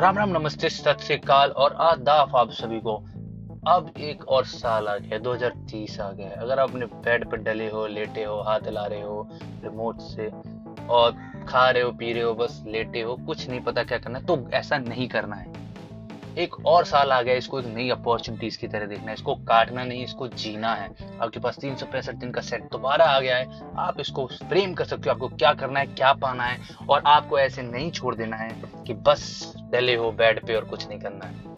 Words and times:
राम 0.00 0.18
राम, 0.18 0.28
नमस्ते, 0.28 0.68
सत 0.68 1.00
श्रीकाल 1.00 1.50
और 1.50 1.72
आदाफ 1.72 2.34
आप 2.36 2.50
सभी 2.50 2.78
को। 2.80 2.94
अब 3.68 3.92
एक 3.98 4.22
और 4.28 4.44
साल 4.44 4.88
आ 4.88 4.96
गया 4.96 5.18
2030 5.18 5.98
आ 6.00 6.10
गया 6.12 6.40
अगर 6.40 6.58
आप 6.58 6.70
अपने 6.70 6.86
बेड 6.86 7.28
पर 7.30 7.36
डले 7.36 7.68
हो, 7.70 7.86
लेटे 7.86 8.24
हो, 8.24 8.40
हाथ 8.40 8.60
हिला 8.60 8.86
रहे 8.86 9.02
हो 9.02 9.28
रिमोट 9.64 10.00
से, 10.00 10.28
और 10.86 11.12
खा 11.48 11.68
रहे 11.70 11.82
हो, 11.82 11.90
पी 11.92 12.12
रहे 12.12 12.22
हो, 12.22 12.34
बस 12.34 12.62
लेटे 12.66 13.02
हो, 13.02 13.16
कुछ 13.16 13.48
नहीं 13.48 13.60
पता 13.60 13.82
क्या 13.82 13.98
करना 13.98 14.18
है 14.18 14.26
तो 14.26 14.38
ऐसा 14.50 14.78
नहीं 14.78 15.08
करना 15.08 15.36
है। 15.36 15.69
एक 16.38 16.66
और 16.66 16.84
साल 16.84 17.12
आ 17.12 17.22
गया 17.22 17.34
इसको 17.34 17.60
एक 17.60 17.66
नई 17.66 17.90
अपॉर्चुनिटीज़ 17.90 18.58
की 18.58 18.68
तरह 18.68 18.86
देखना 18.86 19.06
है 19.06 19.12
इसको 19.12 19.34
काटना 19.34 19.84
नहीं, 19.84 20.04
इसको 20.04 20.28
जीना 20.28 20.74
है। 20.74 20.88
आपके 21.22 21.40
पास 21.40 21.58
तीन 21.58 21.76
सौ 21.76 21.86
पैंसठ 21.86 22.14
दिन 22.14 22.30
का 22.30 22.40
सेट 22.40 22.62
दोबारा 22.62 23.04
आ 23.04 23.20
गया 23.20 23.36
है। 23.36 23.74
आप 23.76 24.00
इसको 24.00 24.26
फ्रेम 24.26 24.74
कर 24.74 24.84
सकते 24.84 25.10
हो, 25.10 25.14
आपको 25.14 25.28
क्या 25.28 25.52
करना 25.52 25.80
है, 25.80 25.86
क्या 25.86 26.12
पाना 26.12 26.44
है, 26.44 26.58
और 26.90 27.02
आपको 27.06 27.38
ऐसे 27.38 27.62
नहीं 27.62 27.90
छोड़ 27.90 28.14
देना 28.14 28.36
है 28.36 28.62
कि 28.86 28.94
बस 28.94 29.54
डले 29.70 29.94
हो 29.94 30.12
बेड 30.12 30.46
पे 30.46 30.54
और 30.54 30.64
कुछ 30.64 30.88
नहीं 30.88 30.98
करना 30.98 31.24
है। 31.24 31.50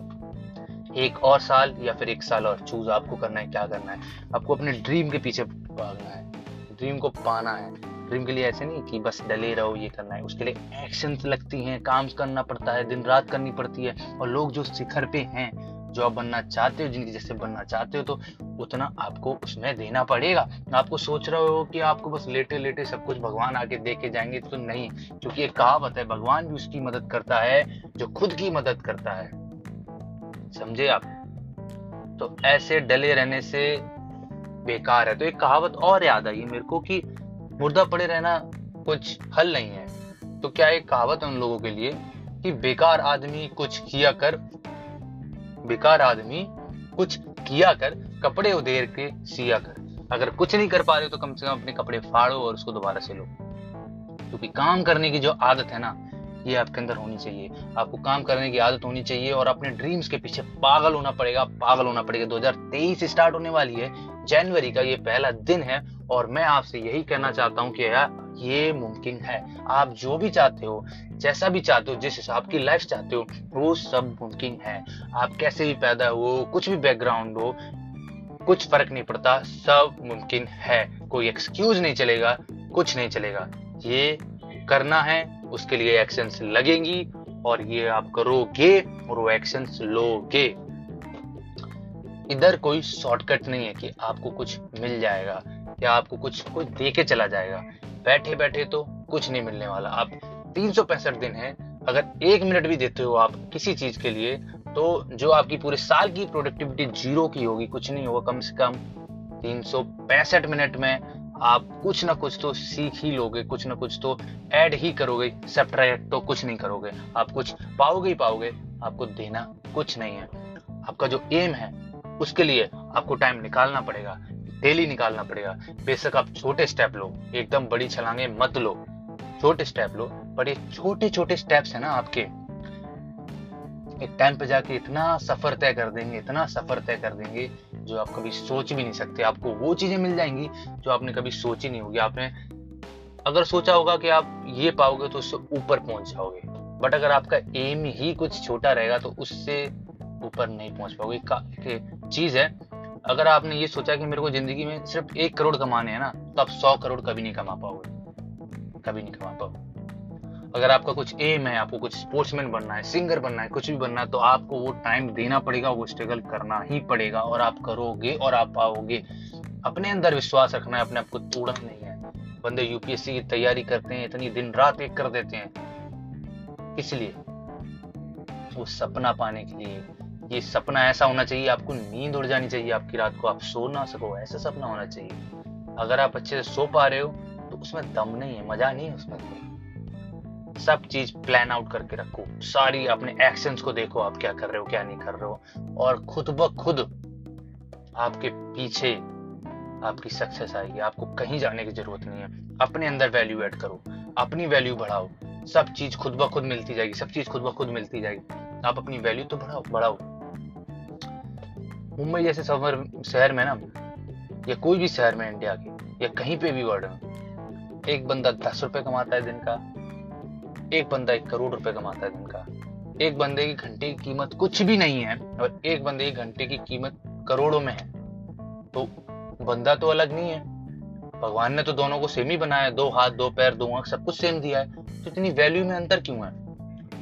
एक 1.05 1.25
और 1.25 1.41
साल 1.41 1.77
या 1.81 1.93
फिर 1.93 2.09
एक 2.09 2.23
साल 2.23 2.47
और 2.47 2.61
चूज़ 2.61 2.91
आपको 2.91 3.17
करना 3.17 3.41
है, 3.41 3.47
क्या 3.47 3.67
करना 3.67 3.93
है। 3.93 4.01
आपको 4.35 4.55
अपने 4.55 4.73
ड्रीम 4.73 5.11
के 5.11 5.19
पीछे 5.19 5.45
भागना 5.45 6.11
है। 6.11 6.33
ड्रीम 6.73 6.99
को 6.99 7.09
पाना 7.09 7.53
है। 7.53 7.92
ड्रीम 8.09 8.25
के 8.25 8.33
लिए 8.33 8.45
ऐसे 8.45 8.65
नहीं 8.65 8.83
कि 8.83 8.99
बस 8.99 9.23
डले 9.29 9.55
रहो, 9.55 9.77
ये 9.77 9.89
करना 9.89 10.15
है। 10.15 10.23
उसके 10.23 10.45
लिए 10.45 10.55
एक्शन 10.85 11.19
लगती 11.25 11.65
हैं, 11.65 11.83
काम 11.83 12.09
करना 12.09 12.43
पड़ता 12.43 12.73
है, 12.73 12.85
दिन 12.85 13.03
रात 13.03 13.31
करनी 13.31 13.53
पड़ती 13.53 13.85
है। 13.85 14.19
और 14.21 14.29
लोग 14.29 14.53
जो 14.53 14.65
शिखर 14.65 15.07
पे 15.07 15.19
हैं, 15.19 15.73
जो 15.93 16.03
आप 16.03 16.13
बनना 16.13 16.43
चाहते 16.43 16.83
हो, 16.83 16.89
जिनकी 16.89 17.11
जैसे 17.11 17.35
बनना 17.35 17.63
चाहते 17.63 17.99
हो 17.99 18.05
तो 18.05 18.21
उतना 18.61 18.95
आपको 19.01 19.39
उसमें 19.45 19.77
देना 19.77 20.05
पड़ेगा। 20.05 20.49
आपको 20.75 20.97
सोच 20.97 21.29
रहे 21.29 21.41
हो 21.41 21.65
कि 21.65 21.81
आपको 21.81 22.11
बस 22.11 22.27
लेटे 22.29 22.59
लेटे 22.59 22.85
सब 22.85 23.05
कुछ 23.05 23.19
भगवान 23.19 23.57
आके 23.57 23.77
दे 23.77 23.95
के 23.95 24.09
जाएँगे 24.09 24.41
तो 24.41 24.57
नहीं। 24.57 24.91
क्योंकि 24.91 25.43
एक 25.43 25.53
कहावत 25.53 25.99
है, 25.99 26.05
भगवान 26.05 26.47
भी 26.47 26.55
उसकी 26.55 26.81
मदद 26.81 27.09
करता 27.13 27.39
है, 27.39 27.83
जो 27.97 28.07
खुद 28.07 28.33
की 28.33 28.51
मदद 28.51 28.83
करता 28.83 29.11
है। 29.11 29.31
समझे 30.53 30.87
आप? 30.87 31.03
तो 32.19 32.37
ऐसे 32.45 32.81
डले 32.81 33.15
रहने 33.15 33.43
से 33.43 33.79
बेकार 34.65 35.09
है। 35.09 35.15
तो 35.15 35.25
एक 35.25 35.41
कहावत 35.41 35.77
और 35.77 36.05
याद 36.05 36.29
आई 36.29 36.45
मेरे 36.45 36.65
को 36.65 36.81
कि 36.81 37.03
मुर्दा 37.53 37.85
पड़े 37.85 38.07
रहना 38.07 38.39
कुछ 38.87 39.19
हल 39.35 39.53
नहीं 39.53 39.71
है। 39.71 40.41
तो 40.41 40.49
क्या 40.49 40.69
एक 40.69 40.89
कहावत 40.89 41.21
है 41.23 41.29
उन 41.29 41.39
लोगों 41.41 41.59
के 41.59 41.71
लिए 41.71 41.93
कि 42.43 42.53
बेकार 42.53 43.01
आदमी 43.01 43.47
कुछ 43.49 43.79
किया 43.81 44.11
कर, 44.13 44.37
बेकार 45.67 46.03
आदमी 46.03 46.47
कुछ 46.97 47.17
किया 47.17 47.73
कर, 47.73 47.95
कपड़े 48.25 48.53
उधेर 48.53 48.87
के 48.99 49.11
सिया 49.27 49.59
कर। 49.59 50.09
अगर 50.13 50.31
कुछ 50.31 50.55
नहीं 50.55 50.69
कर 50.69 50.83
पा 50.83 50.95
रहे 50.95 51.05
हो 51.05 51.11
तो 51.11 51.19
कम 51.19 51.35
से 51.35 51.47
कम 51.47 51.53
अपने 51.53 51.73
कपड़े 51.73 51.99
फाड़ो 52.01 52.37
और 52.37 52.55
उसको 52.55 52.73
दोबारा 52.73 53.01
से 53.01 53.15
लो 53.15 53.25
क्योंकि 54.29 54.49
काम 54.49 54.83
करने 54.83 55.11
की 55.11 55.19
जो 55.19 55.31
आदत 55.43 55.73
है 55.73 55.79
ना, 55.79 55.97
ये 56.47 56.55
आपके 56.57 56.81
अंदर 56.81 56.97
होनी 56.97 57.17
चाहिए। 57.17 57.51
आपको 57.79 57.97
काम 57.97 58.23
करने 58.23 58.51
की 58.51 58.59
आदत 58.59 58.85
होनी 58.85 59.03
चाहिए 59.03 59.31
और 59.33 59.47
अपने 59.47 59.71
ड्रीम्स 59.71 60.09
के 60.09 60.17
पीछे 60.17 60.43
पागल 60.43 60.95
होना 60.95 61.11
पड़ेगा, 61.11 61.45
पागल 61.45 61.87
होना 61.87 62.03
पड़ेगा। 62.03 62.27
2023 62.27 63.05
स्टार्ट 63.05 63.35
होने 63.35 63.49
वाली 63.49 63.75
है, 63.75 63.91
जनवरी 64.27 64.71
का 64.73 64.81
ये 64.81 64.97
पहला 64.97 65.31
दिन 65.31 65.63
है 65.63 65.79
और 66.13 66.27
मैं 66.27 66.45
आपसे 66.45 66.79
यही 66.79 67.03
कहना 67.03 67.31
चाहता 67.31 67.63
हूँ 67.63 67.73
कि 67.73 67.85
यार 67.85 68.35
ये 68.39 68.73
मुमकिन 68.73 69.17
है। 69.17 69.57
आप 69.67 69.89
जो 69.89 70.19
भी 70.19 70.31
चाहते 70.31 70.67
हो, 70.67 70.87
जैसा 71.13 71.49
भी 71.49 71.61
चाहते 71.61 71.93
हो, 71.93 72.01
जिस 72.01 72.17
हिसाब 72.17 72.47
की 72.47 72.59
लाइफ 72.59 72.81
चाहते 72.81 73.17
हो, 73.17 73.27
वो 73.53 73.75
सब 73.75 74.17
मुमकिन 74.23 74.59
है। 74.65 74.85
आप 75.15 75.37
कैसे 75.41 75.67
भी 75.67 75.75
पैदा 75.75 76.09
हो, 76.09 76.51
कुछ 76.53 76.69
भी 76.69 76.77
बैकग्राउंड 76.77 77.39
हो, 77.39 77.57
कुछ 78.47 78.69
फ़र्क 78.69 78.93
नहीं 78.93 79.03
पड़ता, 79.03 79.43
सब 79.43 79.97
मुमकिन 80.01 80.47
है। 80.47 81.01
कोई 81.11 81.29
एक्सक्यूज 81.29 81.79
नहीं 81.79 81.95
चलेगा, 81.95 82.37
कुछ 82.51 82.97
नहीं 82.97 83.09
चलेगा। 83.09 83.49
ये 83.87 84.19
करना 84.69 85.03
है, 85.03 85.43
उसके 85.43 85.77
लिए 85.77 86.01
एक्शंस 86.01 86.43
लगेंगी 86.43 87.07
और 87.47 87.63
ये 87.63 87.87
आप 87.87 88.13
करोगे 88.15 88.81
और 88.81 89.19
वो 89.19 89.31
एक्शंस 89.31 89.79
लोगे। 89.83 90.45
इधर 92.31 92.57
कोई 92.57 92.83
शॉर्टकट 92.83 93.49
नहीं 93.49 93.67
है 93.67 93.75
कि 93.75 93.91
आपको 94.01 94.31
कुछ 94.31 94.59
मिल 94.81 95.01
जाएगा। 95.01 95.43
या 95.83 95.93
आपको 95.93 96.17
कुछ 96.17 96.41
कोई 96.45 96.65
दे 96.65 96.91
के 96.91 97.05
चला 97.05 97.27
जाएगा। 97.27 97.63
बैठे 98.05 98.35
बैठे 98.35 98.65
तो 98.65 98.85
कुछ 99.11 99.31
नहीं 99.31 99.43
मिलने 99.43 99.67
वाला। 99.67 99.89
आप 99.91 100.11
तीन 100.55 100.71
दिन 100.71 101.35
है, 101.35 101.55
अगर 101.89 102.05
एक 102.23 102.43
मिनट 102.43 102.67
भी 102.67 102.77
देते 102.77 103.03
हो 103.03 103.15
आप 103.15 103.33
किसी 103.53 103.75
चीज़ 103.75 103.99
के 103.99 104.11
लिए 104.11 104.37
तो 104.69 104.85
जो 105.15 105.31
आपकी 105.31 105.57
पूरे 105.57 105.77
साल 105.77 106.11
की 106.13 106.25
प्रोडक्टिविटी 106.27 106.87
ज़ीरो 106.87 107.27
की 107.29 107.45
होगी, 107.45 107.67
कुछ 107.67 107.91
नहीं 107.91 108.07
होगा 108.07 108.33
कम 108.33 108.41
से 108.41 108.55
कम 108.57 108.73
तीन 109.43 110.51
मिनट 110.51 110.77
में 110.77 111.01
आप 111.43 111.69
कुछ 111.83 112.05
ना 112.05 112.13
कुछ 112.15 112.39
तो 112.43 112.53
सीख 112.53 112.93
ही 112.95 113.11
लोगे, 113.11 113.43
कुछ 113.43 113.67
ना 113.67 113.75
कुछ 113.75 113.99
तो 114.03 114.19
ऐड 114.53 114.75
ही 114.75 114.93
करोगे 114.93 115.33
सब्ट्रैक्ट 115.49 116.11
तो 116.11 116.21
कुछ 116.21 116.45
नहीं 116.45 116.57
करोगे। 116.57 116.91
आप 117.17 117.31
कुछ 117.31 117.55
पाओगे 117.79 118.09
ही 118.09 118.15
पाओगे, 118.15 118.53
आपको 118.85 119.07
देना 119.07 119.41
कुछ 119.75 119.99
नहीं 119.99 120.17
है। 120.17 120.29
आपका 120.89 121.07
जो 121.07 121.23
एम 121.33 121.55
है, 121.55 121.73
उसके 122.21 122.45
लिए 122.45 122.69
आपको 122.75 123.15
टाइम 123.15 123.41
निकालना 123.43 123.81
पड़ेगा। 123.81 124.19
डेली 124.63 124.87
निकालना 124.87 125.23
पड़ेगा। 125.23 125.53
बेशक 125.85 126.17
आप 126.17 126.33
छोटे 126.35 126.67
स्टेप 126.67 126.97
लो, 126.97 127.13
एकदम 127.35 127.67
बड़ी 127.67 127.89
छलांगे 127.89 128.27
मत 128.31 128.57
लो। 128.59 128.75
छोटे 129.41 129.65
स्टेप 129.65 129.97
लो, 129.97 130.07
पर 130.37 130.49
ये 130.49 130.57
छोटे 130.75 131.09
छोटे 131.11 131.37
स्टेप्स 131.37 131.75
है 131.75 131.81
ना 131.81 131.91
आपके। 131.93 132.21
एक 134.05 134.17
टाइम 134.19 134.37
पे 134.39 134.47
जाके 134.47 134.75
इतना 134.75 135.19
सफ़र 135.19 135.55
तय 135.55 135.73
कर 135.73 135.91
देंगे, 135.91 136.19
इतना 136.19 136.47
सफ़र 136.47 136.79
तय 136.79 136.97
कर 136.97 137.15
देंगे, 137.15 137.51
जो 137.75 137.97
आप 137.97 138.09
कभी 138.09 138.31
सोच 138.31 138.73
भी 138.73 138.83
नहीं 138.83 138.93
सकते। 138.93 139.23
आपको 139.23 139.53
वो 139.55 139.75
चीज़ें 139.75 139.97
मिल 139.99 140.17
जाएँगी, 140.17 140.49
जो 140.79 140.91
आपने 140.91 141.13
कभी 141.13 141.31
सोची 141.31 141.69
नहीं 141.69 141.81
होगी। 141.81 141.99
आपने 141.99 142.27
अगर 143.27 143.45
सोचा 143.45 143.75
होगा 143.75 143.97
कि 143.97 144.09
आप 144.09 144.45
ये 144.49 144.71
पाओगे 144.71 145.09
तो 145.09 145.19
उससे 145.19 145.37
ऊपर 145.37 145.81
पहुँच 145.81 146.11
जाओगे। 146.11 146.41
बट 146.81 146.95
अगर 146.95 147.11
आपका 147.11 147.37
एम 147.57 147.85
ही 147.87 148.15
कुछ 148.15 148.43
छोटा 148.45 148.73
रहेगा 148.73 148.99
तो 148.99 149.15
उससे 149.19 149.65
ऊपर 150.25 150.49
नहीं 150.49 150.71
पहुँच 150.71 150.93
पाओगे। 150.93 151.79
चीज़ 152.09 152.39
है 152.39 152.47
अगर 153.05 153.29
आपने 153.29 153.57
ये 153.57 153.67
सोचा 153.67 153.95
कि 153.97 154.05
मेरे 154.05 154.23
को 154.23 154.31
ज़िंदगी 154.31 154.65
में 154.65 154.85
सिर्फ़ 154.87 155.17
एक 155.17 155.37
करोड़ 155.37 155.57
कमाने 155.57 155.93
हैं 155.93 155.99
ना 155.99 156.09
तो 156.09 156.41
आप 156.41 156.49
सौ 156.51 156.77
करोड़ 156.77 157.01
कभी 157.01 157.23
नहीं 157.23 157.33
कमा 157.33 157.55
पाओगे। 157.55 158.81
कभी 158.83 159.03
नहीं 159.03 159.13
कमा 159.13 159.31
पाओगे। 159.31 159.71
अगर 160.55 160.71
आपका 160.71 160.93
कुछ 160.93 161.15
एम 161.21 161.47
है, 161.47 161.57
आपको 161.57 161.79
कुछ 161.79 161.97
स्पोर्ट्समैन 161.97 162.51
बनना 162.51 162.75
है 162.75 162.83
सिंगर 162.83 163.19
बनना 163.19 163.43
है, 163.43 163.49
कुछ 163.49 163.71
भी 163.71 163.77
बनना 163.77 164.01
है 164.01 164.07
तो 164.07 164.19
आपको 164.19 164.59
वो 164.59 164.73
टाइम 164.85 165.09
देना 165.11 165.39
पड़ेगा, 165.39 165.71
वो 165.71 165.87
स्ट्रगल 165.87 166.21
करना 166.21 166.61
ही 166.71 166.81
पड़ेगा, 166.81 167.21
और 167.21 167.41
आप 167.41 167.59
करोगे 167.65 168.15
और 168.15 168.35
आप 168.35 168.53
पाओगे। 168.55 169.03
अपने 169.65 169.91
अंदर 169.91 170.15
विश्वास 170.15 170.55
रखना 170.55 170.77
है, 170.77 170.85
अपने 170.85 171.01
आप 171.01 171.09
को 171.09 171.19
तोड़ना 171.19 171.55
नहीं 171.63 171.81
है। 171.81 171.97
बंदे 172.43 172.63
यूपीएससी 172.63 173.13
की 173.13 173.21
तैयारी 173.21 173.63
करते 173.63 173.95
हैं, 173.95 174.05
इतनी 174.05 174.31
दिन 174.31 174.53
रात 174.53 174.81
एक 174.81 174.97
कर 174.97 175.09
देते 175.11 175.37
हैं। 175.37 176.77
इसलिए 176.79 177.15
वो 178.57 178.65
सपना 178.65 179.13
पाने 179.13 179.45
के 179.45 179.57
लिए 179.57 179.83
ये 180.33 180.41
सपना 180.41 180.85
ऐसा 180.85 181.07
होना 181.07 181.25
चाहिए, 181.25 181.49
आपको 181.49 181.75
नींद 181.75 182.17
उड़ 182.17 182.27
जानी 182.27 182.49
चाहिए, 182.49 182.71
आपकी 182.71 182.97
रात 182.97 183.17
को 183.17 183.29
आप 183.29 183.41
सो 183.41 183.69
ना 183.69 183.85
सको, 183.85 184.19
ऐसा 184.19 184.39
सपना 184.39 184.67
होना 184.67 184.87
चाहिए। 184.87 185.11
अगर 185.79 186.01
आप 186.01 186.17
अच्छे 186.17 186.43
से 186.43 186.51
सो 186.53 186.67
पा 186.67 186.87
रहे 186.87 187.01
हो 187.01 187.09
तो 187.51 187.57
उसमें 187.57 187.93
दम 187.95 188.09
नहीं 188.09 188.35
है, 188.37 188.49
मज़ा 188.49 188.73
नहीं 188.73 188.89
है 188.89 188.95
उसमें। 188.95 189.19
सब 190.59 190.83
चीज़ 190.83 191.13
प्लान 191.19 191.51
आउट 191.51 191.71
करके 191.73 191.97
रखो। 191.97 192.25
सारी 192.29 192.87
अपने 192.87 193.13
एक्शंस 193.13 193.63
को 193.63 193.73
देखो, 193.73 194.01
आप 194.01 194.17
क्या 194.17 194.33
कर 194.33 194.51
रहे 194.51 194.59
हो, 194.59 194.65
क्या 194.65 194.83
नहीं 194.83 194.97
कर 194.97 195.15
रहे 195.15 195.25
हो। 195.25 195.43
और 195.79 196.05
खुद 196.05 196.31
ब 196.31 196.55
खुद 196.55 196.81
आपके 197.97 198.31
पीछे 198.33 198.95
आपकी 199.87 200.09
सक्सेस 200.09 200.55
आएगी। 200.57 200.79
आपको 200.79 201.07
कहीं 201.07 201.39
जाने 201.39 201.65
की 201.65 201.71
ज़रूरत 201.71 202.05
नहीं 202.05 202.21
है। 202.21 202.59
अपने 202.61 202.87
अंदर 202.87 203.09
वैल्यू 203.09 203.43
ऐड 203.43 203.55
करो। 203.55 203.83
अपनी 204.19 204.47
वैल्यू 204.47 204.77
बढ़ाओ। 204.77 205.09
सब 205.47 205.73
चीज़ 205.73 205.97
खुद 205.97 206.13
ब 206.13 206.29
खुद 206.29 206.45
मिलती 206.45 206.75
जाएगी, 206.75 206.95
सब 206.95 207.09
चीज़ 207.09 207.29
खुद 207.29 207.43
ब 207.43 207.53
खुद 207.53 207.69
मिलती 207.69 208.01
जाएगी। 208.01 208.61
आप 208.65 208.79
अपनी 208.79 208.99
वैल्यू 208.99 209.25
तो 209.25 209.37
बढ़ाओ 209.37 209.63
बढ़ाओ। 209.71 209.99
मुंबई 211.99 212.23
जैसे 212.23 212.45
शहर 212.45 213.03
शहर 213.07 213.33
में 213.33 213.45
ना, 213.45 213.61
या 214.49 214.55
कोई 214.55 214.79
भी 214.79 214.89
शहर 214.89 215.15
में 215.15 215.33
इंडिया 215.33 215.55
के, 215.55 215.71
या 216.05 216.09
कहीं 216.09 216.37
पे 216.37 216.53
भी 216.53 216.63
वर्ल्ड 216.63 216.85
में, 216.85 217.01
एक 217.89 218.07
बंदा 218.07 218.31
दस 218.31 218.61
रुपए 218.63 218.81
कमाता 218.81 219.17
है 219.17 219.23
दिन 219.23 219.39
का, 219.49 219.55
एक 220.77 220.89
बंदा 220.89 221.13
एक 221.13 221.27
करोड़ 221.27 221.55
रुपए 221.55 221.73
कमाता 221.73 222.07
है 222.07 222.13
दिन 222.13 222.27
का। 222.27 222.47
एक 223.05 223.19
बंदे 223.19 223.47
की 223.47 223.55
घंटे 223.55 223.93
की 223.93 224.05
कीमत 224.05 224.35
कुछ 224.35 224.63
भी 224.63 224.77
नहीं 224.77 225.03
है, 225.03 225.17
और 225.17 225.61
एक 225.65 225.85
बंदे 225.85 226.05
की 226.05 226.11
घंटे 226.11 226.47
की 226.47 226.57
कीमत 226.57 226.97
करोड़ों 227.29 227.61
में 227.61 227.73
है। 227.73 227.93
तो 228.63 228.89
बंदा 229.45 229.75
तो 229.75 229.87
अलग 229.87 230.13
नहीं 230.13 230.31
है। 230.31 230.41
भगवान 231.21 231.53
ने 231.53 231.63
तो 231.63 231.73
दोनों 231.73 232.01
को 232.01 232.09
सेम 232.09 232.31
ही 232.31 232.37
बनाया, 232.37 232.71
दो 232.71 232.89
हाथ, 232.91 233.11
दो 233.11 233.31
पैर, 233.31 233.55
दो 233.55 233.77
आँख, 233.77 233.87
सब 233.87 234.05
कुछ 234.05 234.21
सेम 234.21 234.41
दिया 234.41 234.59
है। 234.59 234.73
तो 234.73 235.11
इतनी 235.11 235.31
वैल्यू 235.31 235.65
में 235.65 235.77
अंतर 235.77 236.01
क्यों 236.01 236.25
है? 236.25 236.33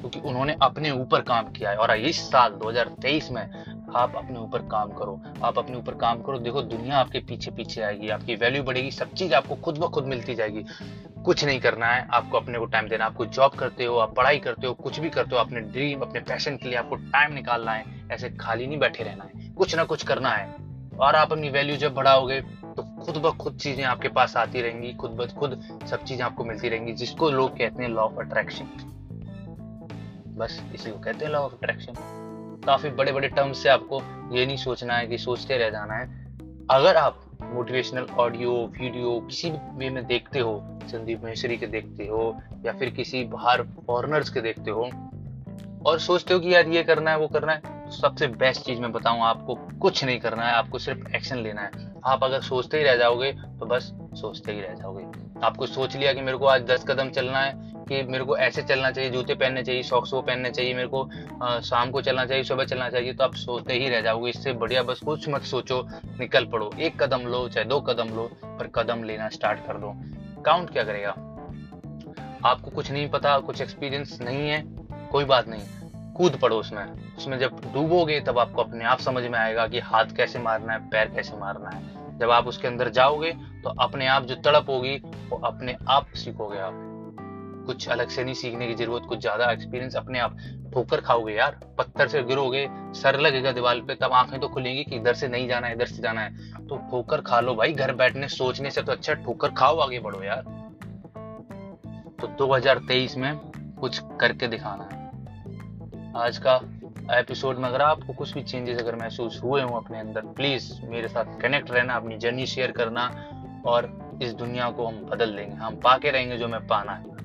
क्योंकि 0.00 0.20
उन्होंने 0.20 0.56
अपने 0.62 0.90
ऊपर 0.90 1.20
काम 1.20 1.44
किया 1.44 1.70
है, 1.70 1.76
और 1.76 1.96
इस 1.96 2.30
साल 2.30 2.50
2023 2.50 3.30
में 3.30 3.69
आप 3.96 4.16
अपने 4.16 4.38
ऊपर 4.38 4.62
काम 4.62 4.90
करो, 4.90 5.20
आप 5.44 5.58
अपने 5.58 5.76
ऊपर 5.76 5.94
काम 5.94 6.22
करो। 6.22 6.38
देखो, 6.38 6.62
दुनिया 6.62 6.96
आपके 6.96 7.18
पीछे 7.18 7.50
पीछे 7.50 7.82
आएगी, 7.82 8.08
आपकी 8.08 8.34
वैल्यू 8.34 8.62
बढ़ेगी, 8.62 8.90
सब 8.90 9.12
चीज़ 9.12 9.34
आपको 9.34 9.54
खुद 9.54 9.78
ब 9.78 9.88
खुद 9.88 10.04
मिलती 10.04 10.34
जाएगी। 10.34 10.64
कुछ 11.24 11.44
नहीं 11.44 11.60
करना 11.60 11.86
है, 11.86 12.06
आपको 12.10 12.38
अपने 12.38 12.58
को 12.58 12.64
टाइम 12.64 12.88
देना 12.88 13.04
आपको 13.04 13.26
जॉब 13.26 13.54
करते 13.54 13.84
हो, 13.84 13.96
आप 13.96 14.14
पढ़ाई 14.14 14.38
करते 14.38 14.66
हो, 14.66 14.74
कुछ 14.74 15.00
भी 15.00 15.10
करते 15.10 15.36
हो, 15.36 15.40
अपने 15.40 15.60
ड्रीम 15.60 16.00
अपने 16.00 16.20
पैशन 16.20 16.56
के 16.56 16.68
लिए 16.68 16.78
आपको 16.78 16.96
टाइम 16.96 17.32
निकालना 17.32 17.72
है, 17.72 17.84
ऐसे 18.12 18.30
खाली 18.30 18.66
नहीं 18.66 18.78
बैठे 18.78 19.04
रहना 19.04 19.24
है। 19.24 19.52
कुछ 19.54 19.74
ना 19.76 19.84
कुछ 19.84 20.02
करना 20.02 20.30
है। 20.30 20.54
और 21.00 21.14
आप 21.14 21.32
अपनी 21.32 21.50
वैल्यू 21.50 21.76
जब 21.76 21.94
बढ़ाओगे 21.94 22.40
तो 22.40 22.82
खुद 23.04 23.16
ब 23.16 23.30
खुद 23.36 23.56
चीज़ें 23.56 23.84
आपके 23.84 24.08
पास 24.08 24.36
आती 24.36 24.62
रहेंगी, 24.62 24.92
खुद 24.92 25.10
ब 25.10 25.26
खुद 25.38 25.60
सब 25.90 26.04
चीज़ें 26.04 26.24
आपको 26.24 26.44
मिलती 26.44 26.68
रहेंगी, 26.68 26.92
जिसको 26.92 27.30
लोग 27.30 27.58
कहते 27.58 27.82
हैं 27.82 27.90
लॉ 27.90 28.02
ऑफ़ 28.02 28.18
अट्रैक्शन 28.18 28.68
बस 30.38 30.62
इसी 30.74 30.90
को 30.90 30.98
कहते 30.98 31.24
हैं 31.24 31.32
लॉ 31.32 31.38
ऑफ़ 31.38 31.52
अट्रैक्शन 31.52 31.92
काफ़ी 32.66 32.90
बड़े 32.90 33.12
बड़े 33.12 33.28
टर्म्स 33.28 33.62
से 33.62 33.68
आपको 33.68 34.00
ये 34.36 34.46
नहीं 34.46 34.56
सोचना 34.56 34.94
है 34.94 35.06
कि 35.06 35.18
सोचते 35.18 35.56
रह 35.58 35.70
जाना 35.70 35.94
है। 35.94 36.06
अगर 36.70 36.96
आप 36.96 37.20
मोटिवेशनल 37.42 38.06
ऑडियो 38.18 38.52
वीडियो 38.80 39.18
किसी 39.20 39.50
भी 39.50 39.90
में 39.90 40.04
देखते 40.06 40.38
हो, 40.38 40.78
संदीप 40.84 41.24
महेश्वरी 41.24 41.56
के 41.56 41.66
देखते 41.66 42.06
हो 42.06 42.40
या 42.66 42.72
फिर 42.72 42.90
किसी 42.90 43.24
बाहर 43.24 43.62
फॉरनर्स 43.86 44.30
के 44.30 44.40
देखते 44.40 44.70
हो 44.70 44.90
और 45.86 45.98
सोचते 45.98 46.34
हो 46.34 46.40
कि 46.40 46.54
यार 46.54 46.68
ये 46.68 46.82
करना 46.82 47.10
है, 47.10 47.18
वो 47.18 47.28
करना 47.28 47.52
है 47.52 47.84
तो 47.84 47.90
सबसे 47.90 48.26
बेस्ट 48.28 48.62
चीज़ 48.62 48.80
मैं 48.80 48.92
बताऊँ 48.92 49.20
आपको, 49.20 49.54
कुछ 49.54 50.04
नहीं 50.04 50.18
करना 50.20 50.46
है, 50.46 50.52
आपको 50.52 50.78
सिर्फ़ 50.78 51.14
एक्शन 51.16 51.38
लेना 51.38 51.62
है। 51.62 51.88
आप 52.04 52.24
अगर 52.24 52.40
सोचते 52.40 52.78
ही 52.78 52.84
रह 52.84 52.96
जाओगे 52.96 53.32
तो 53.32 53.66
बस 53.66 53.92
सोचते 54.14 54.52
ही 54.52 54.60
रह 54.60 54.74
जाओगे। 54.74 55.04
आपको 55.46 55.66
सोच 55.66 55.96
लिया 55.96 56.12
कि 56.12 56.20
मेरे 56.20 56.36
को 56.36 56.46
आज 56.46 56.62
दस 56.62 56.84
कदम 56.88 57.10
चलना 57.10 57.38
है 57.38 57.69
कि 57.90 58.02
मेरे 58.02 58.24
को 58.24 58.36
ऐसे 58.36 58.62
चलना 58.62 58.90
चाहिए, 58.90 59.10
जूते 59.10 59.34
पहनने 59.34 59.62
चाहिए 59.62 59.82
सॉक्स 59.82 60.12
वो 60.14 60.20
पहनने 60.22 60.50
चाहिए, 60.50 60.74
मेरे 60.74 60.88
को 60.88 61.60
शाम 61.60 61.90
को 61.90 62.02
चलना 62.02 62.24
चाहिए, 62.26 62.44
सुबह 62.44 62.64
चलना 62.64 62.88
चाहिए 62.90 63.12
तो 63.12 63.24
आप 63.24 63.34
सोचते 63.36 63.74
ही 63.74 63.88
रह 63.88 64.00
जाओगे। 64.00 64.30
इससे 64.30 64.52
बढ़िया 64.54 64.82
बस 64.82 65.00
कुछ 65.00 65.28
मत 65.28 65.42
सोचो, 65.44 65.82
निकल 66.20 66.46
पड़ो। 66.46 66.70
एक 66.78 67.02
कदम 67.02 67.26
लो, 67.26 67.48
चाहे 67.48 67.64
दो 67.64 67.80
कदम 67.80 68.08
लो, 68.08 68.30
पर 68.44 68.70
कदम 68.74 69.02
लेना 69.02 69.28
स्टार्ट 69.28 69.66
कर 69.66 69.76
दो। 69.76 69.92
काउंट 70.42 70.70
क्या 70.70 70.84
करेगा? 70.84 71.10
आपको 72.44 72.70
कुछ 72.70 72.90
नहीं 72.90 73.08
पता, 73.08 73.38
कुछ 73.38 73.60
एक्सपीरियंस 73.60 74.18
नहीं 74.22 74.48
है, 74.48 74.62
कोई 75.10 75.24
बात 75.24 75.48
नहीं। 75.48 76.12
कूद 76.12 76.36
पड़ो 76.36 76.56
उसमें। 76.56 76.84
उसमें 77.18 77.38
जब 77.38 77.60
डूबोगे, 77.74 78.20
तब 78.20 78.38
आपको 78.38 78.62
अपने 78.62 78.84
आप 78.84 78.98
समझ 78.98 79.22
में 79.24 79.38
आएगा 79.38 79.66
कि 79.66 79.78
हाथ 79.80 80.14
कैसे 80.16 80.38
मारना 80.38 80.72
है, 80.72 80.78
पैर 80.88 81.08
कैसे 81.08 81.36
मारना 81.36 81.70
है। 81.70 82.18
जब 82.18 82.30
आप 82.30 82.46
उसके 82.46 82.68
अंदर 82.68 82.88
जाओगे 82.90 83.32
तो 83.64 83.70
अपने 83.80 84.06
आप 84.06 84.24
जो 84.24 84.34
तड़प 84.36 84.66
होगी, 84.68 84.96
वो 85.28 85.40
अपने 85.44 85.76
आप 85.88 86.06
सीखोगे 86.14 86.58
आप। 86.58 86.86
कुछ 87.70 87.88
अलग 87.88 88.08
से 88.08 88.24
नहीं 88.24 88.34
सीखने 88.34 88.66
की 88.68 88.74
ज़रूरत, 88.74 89.02
कुछ 89.08 89.20
ज़्यादा 89.20 89.50
एक्सपीरियंस 89.52 89.96
अपने 89.96 90.18
आप 90.18 90.36
ठोकर 90.74 91.00
खाओगे 91.00 91.34
यार। 91.34 91.58
पत्थर 91.78 92.08
से 92.08 92.22
गिरोगे, 92.22 92.66
सर 92.94 93.18
लगेगा 93.20 93.52
दीवार 93.52 93.80
पे, 93.80 93.94
तब 93.94 94.12
आँखें 94.12 94.40
तो 94.40 94.48
खुलेंगी 94.48 94.84
कि 94.84 94.96
इधर 94.96 95.14
से 95.14 95.28
नहीं 95.28 95.48
जाना 95.48 95.66
है, 95.66 95.74
इधर 95.74 95.86
से 95.86 96.02
जाना 96.02 96.20
है। 96.20 96.66
तो 96.66 96.76
ठोकर 96.90 97.20
खा 97.20 97.40
लो 97.40 97.54
भाई, 97.54 97.72
घर 97.72 97.92
बैठने 97.92 98.28
सोचने 98.28 98.70
से 98.70 98.82
तो 98.82 98.92
अच्छा 98.92 99.14
ठोकर 99.14 99.50
खाओ 99.50 99.78
आगे 99.78 99.98
बढ़ो 99.98 100.22
यार। 100.22 100.42
तो 102.20 102.26
2023 102.38 103.16
में 103.16 103.36
कुछ 103.80 104.00
करके 104.20 104.48
दिखाना 104.48 104.88
है। 104.92 104.98
आज 106.16 106.38
का 106.38 106.60
एपिसोड 107.18 107.58
में 107.58 107.68
अगर 107.68 107.82
आपको 107.82 108.12
कुछ 108.12 108.34
भी 108.34 108.42
चेंजेस 108.42 108.78
अगर 108.78 108.96
महसूस 108.96 109.40
हुए 109.44 109.62
हो 109.62 109.76
अपने 109.76 110.00
अंदर 110.00 110.20
प्लीज़ 110.20 110.72
मेरे 110.82 111.08
साथ 111.08 111.40
कनेक्ट 111.40 111.70
रहना, 111.70 111.94
अपनी 111.94 112.18
जर्नी 112.18 112.46
शेयर 112.46 112.72
करना 112.72 113.06
और 113.66 113.92
इस 114.22 114.32
दुनिया 114.32 114.70
को 114.70 114.86
हम 114.86 115.00
बदल 115.04 115.36
देंगे। 115.36 115.54
हम 115.54 115.76
पाके 115.76 116.10
रहेंगे 116.10 116.36
जो 116.36 116.48
मैं 116.48 116.66
पाना 116.66 116.92
है। 116.92 117.19